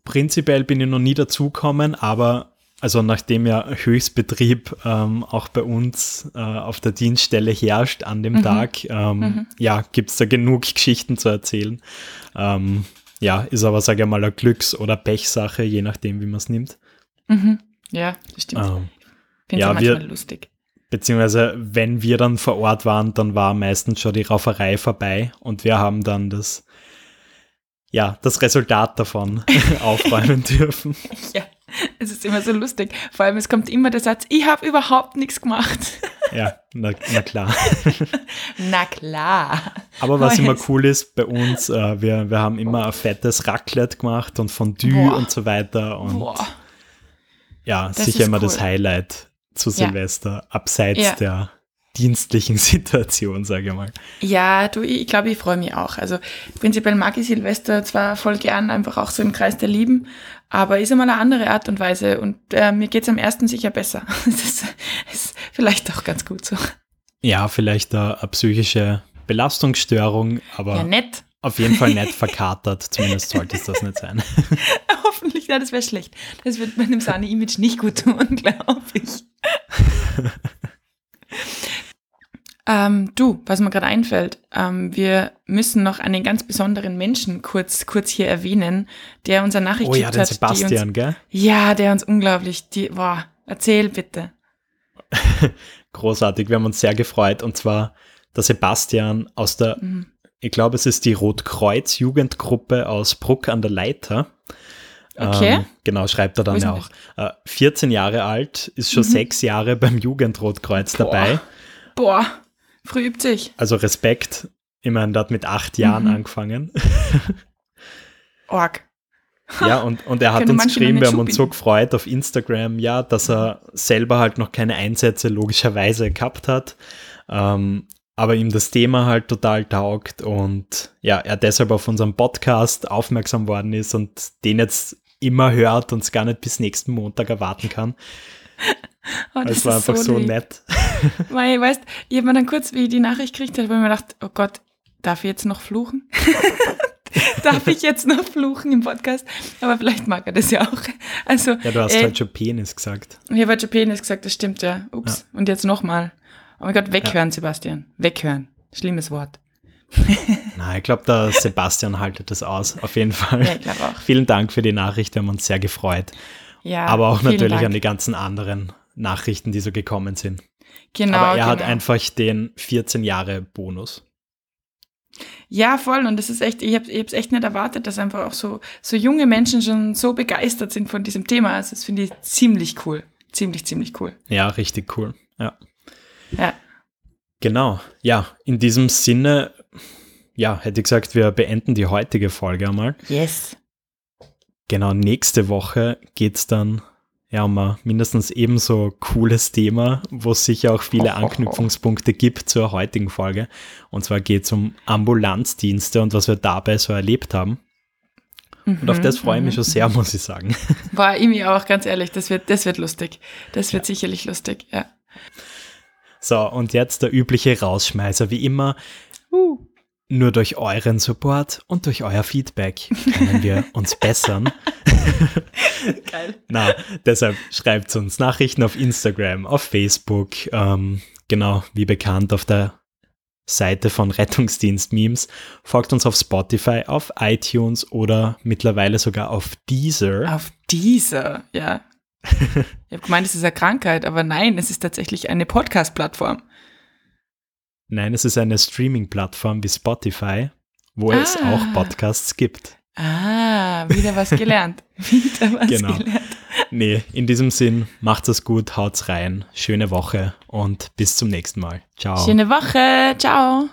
[0.04, 6.28] Prinzipiell bin ich noch nie dazugekommen, aber also nachdem ja Höchstbetrieb ähm, auch bei uns
[6.34, 8.42] äh, auf der Dienststelle herrscht an dem Mhm.
[8.42, 9.46] Tag, ähm, Mhm.
[9.60, 11.80] ja, gibt es da genug Geschichten zu erzählen.
[12.34, 12.84] Ähm,
[13.20, 16.48] ja, ist aber, sage ich mal, eine Glücks- oder Pechsache, je nachdem, wie man es
[16.48, 16.78] nimmt.
[17.28, 17.60] Mhm.
[17.92, 18.64] Ja, das stimmt.
[18.66, 18.88] Ähm,
[19.48, 20.48] Finde ja, ich manchmal wir- lustig.
[20.92, 25.64] Beziehungsweise, wenn wir dann vor Ort waren, dann war meistens schon die Rauferei vorbei und
[25.64, 26.66] wir haben dann das,
[27.90, 29.42] ja, das Resultat davon
[29.82, 30.94] aufräumen dürfen.
[31.32, 31.44] Ja,
[31.98, 32.92] es ist immer so lustig.
[33.10, 35.80] Vor allem, es kommt immer der Satz, ich habe überhaupt nichts gemacht.
[36.34, 37.54] Ja, na, na klar.
[38.56, 39.60] Na klar.
[40.00, 43.98] Aber was immer cool ist bei uns, äh, wir, wir haben immer ein fettes Raclette
[43.98, 45.16] gemacht und Fondue Boah.
[45.18, 46.00] und so weiter.
[46.00, 46.48] Und Boah.
[47.64, 48.44] ja, das sicher immer cool.
[48.44, 49.76] das Highlight zu Ja.
[49.88, 51.12] Silvester, abseits Ja.
[51.14, 51.50] der
[51.96, 53.92] dienstlichen Situation, sage ich mal.
[54.20, 55.98] Ja, du, ich glaube, ich freue mich auch.
[55.98, 56.18] Also
[56.58, 60.06] prinzipiell mag ich Silvester zwar voll gern, einfach auch so im Kreis der Lieben,
[60.48, 63.70] aber ist einmal eine andere Art und Weise und äh, mir geht's am ersten sicher
[63.70, 64.02] besser.
[64.24, 64.64] Das ist,
[65.12, 66.56] ist vielleicht auch ganz gut so.
[67.22, 71.24] Ja, vielleicht eine, eine psychische Belastungsstörung, aber Ja, nett.
[71.42, 72.82] Auf jeden Fall nicht verkatert.
[72.82, 74.22] Zumindest sollte es das nicht sein.
[75.04, 76.14] Hoffentlich, ja, das wäre schlecht.
[76.44, 79.24] Das wird meinem Sani-Image nicht gut tun, glaube ich.
[82.66, 87.86] ähm, du, was mir gerade einfällt, ähm, wir müssen noch einen ganz besonderen Menschen kurz,
[87.86, 88.88] kurz hier erwähnen,
[89.26, 90.30] der unser Nachricht Oh ja, den hat.
[90.30, 91.16] Die uns, Sebastian, gell?
[91.28, 94.32] ja, der uns unglaublich, die, boah, erzähl bitte.
[95.92, 97.42] Großartig, wir haben uns sehr gefreut.
[97.42, 97.94] Und zwar
[98.36, 100.06] der Sebastian aus der Mhm.
[100.42, 104.26] Ich glaube, es ist die Rotkreuz-Jugendgruppe aus Bruck an der Leiter.
[105.16, 105.54] Okay.
[105.54, 106.88] Ähm, genau, schreibt er dann ja auch.
[107.16, 109.08] Äh, 14 Jahre alt, ist schon Mhm.
[109.10, 111.04] sechs Jahre beim Jugendrotkreuz Boah.
[111.04, 111.40] dabei.
[111.94, 112.26] Boah,
[112.84, 113.52] früh übt sich.
[113.56, 114.48] Also Respekt.
[114.80, 116.14] Ich meine, der hat mit acht Jahren Mhm.
[116.16, 116.72] angefangen.
[118.48, 118.82] Org.
[119.60, 123.02] ja, und, und er hat uns geschrieben, wir haben uns so gefreut auf Instagram, ja,
[123.02, 126.76] dass er selber halt noch keine Einsätze logischerweise gehabt hat.
[127.28, 132.90] Ähm, aber ihm das Thema halt total taugt und ja, er deshalb auf unseren Podcast
[132.90, 134.10] aufmerksam worden ist und
[134.44, 137.94] den jetzt immer hört und es gar nicht bis nächsten Montag erwarten kann.
[139.34, 140.28] Oh, das Es war einfach so lieb.
[140.28, 140.62] nett.
[141.30, 144.14] Weil, weißt, ich habe mir dann kurz, wie ich die Nachricht gekriegt habe, mir gedacht,
[144.22, 144.60] oh Gott,
[145.02, 146.08] darf ich jetzt noch fluchen?
[147.42, 149.26] darf ich jetzt noch fluchen im Podcast?
[149.60, 150.80] Aber vielleicht mag er das ja auch.
[151.26, 153.18] Also, Ja, du hast äh, halt schon Penis gesagt.
[153.28, 154.86] ich habe halt schon Penis gesagt, das stimmt ja.
[154.92, 155.26] Ups.
[155.32, 156.12] Und jetzt nochmal.
[156.62, 157.86] Oh mein Gott, weghören, Sebastian.
[157.98, 158.46] Weghören.
[158.72, 159.40] Schlimmes Wort.
[160.56, 163.44] Nein, ich glaube, der Sebastian haltet das aus, auf jeden Fall.
[163.44, 164.00] Ja, ich glaube auch.
[164.00, 166.12] Vielen Dank für die Nachricht, wir haben uns sehr gefreut.
[166.62, 167.66] Ja, Aber auch natürlich Dank.
[167.66, 170.40] an die ganzen anderen Nachrichten, die so gekommen sind.
[170.92, 171.70] Genau, Aber er hat genau.
[171.70, 174.04] einfach den 14 Jahre Bonus.
[175.48, 176.06] Ja, voll.
[176.06, 178.96] Und das ist echt, ich habe es echt nicht erwartet, dass einfach auch so, so
[178.96, 181.54] junge Menschen schon so begeistert sind von diesem Thema.
[181.54, 183.02] Also das finde ich ziemlich cool.
[183.32, 184.14] Ziemlich, ziemlich cool.
[184.28, 185.14] Ja, richtig cool.
[185.38, 185.58] Ja.
[186.36, 186.54] Ja.
[187.40, 187.80] Genau.
[188.02, 189.52] Ja, in diesem Sinne,
[190.34, 192.94] ja, hätte ich gesagt, wir beenden die heutige Folge einmal.
[193.08, 193.56] Yes.
[194.68, 196.82] Genau, nächste Woche geht es dann
[197.30, 202.72] ja um ein mindestens ebenso cooles Thema, wo es sicher auch viele Anknüpfungspunkte gibt zur
[202.72, 203.48] heutigen Folge.
[203.90, 207.58] Und zwar geht es um Ambulanzdienste und was wir dabei so erlebt haben.
[208.64, 210.54] Und auf das freue ich mich schon sehr, muss ich sagen.
[210.92, 213.18] War ich mir auch, ganz ehrlich, das wird, das wird lustig.
[213.52, 214.86] Das wird sicherlich lustig, ja.
[216.22, 218.30] So, und jetzt der übliche Rausschmeißer.
[218.30, 218.76] Wie immer,
[219.32, 219.58] Uh.
[220.08, 224.52] nur durch euren Support und durch euer Feedback können wir uns bessern.
[226.10, 226.34] Geil.
[226.48, 226.74] Na,
[227.06, 232.78] deshalb schreibt uns Nachrichten auf Instagram, auf Facebook, ähm, genau wie bekannt auf der
[233.48, 235.26] Seite von Rettungsdienst Memes.
[235.64, 240.32] Folgt uns auf Spotify, auf iTunes oder mittlerweile sogar auf Deezer.
[240.32, 241.80] Auf Deezer, ja.
[242.88, 246.42] ich habe gemeint, es ist eine Krankheit, aber nein, es ist tatsächlich eine Podcast-Plattform.
[247.88, 250.50] Nein, es ist eine Streaming-Plattform wie Spotify,
[250.94, 251.16] wo ah.
[251.16, 252.78] es auch Podcasts gibt.
[252.94, 254.82] Ah, wieder was gelernt.
[254.96, 255.96] wieder was genau.
[255.98, 256.20] gelernt.
[256.70, 259.44] Nee, in diesem Sinn, macht es gut, haut's rein.
[259.52, 261.82] Schöne Woche und bis zum nächsten Mal.
[261.98, 262.24] Ciao.
[262.24, 263.16] Schöne Woche.
[263.18, 263.68] Ciao.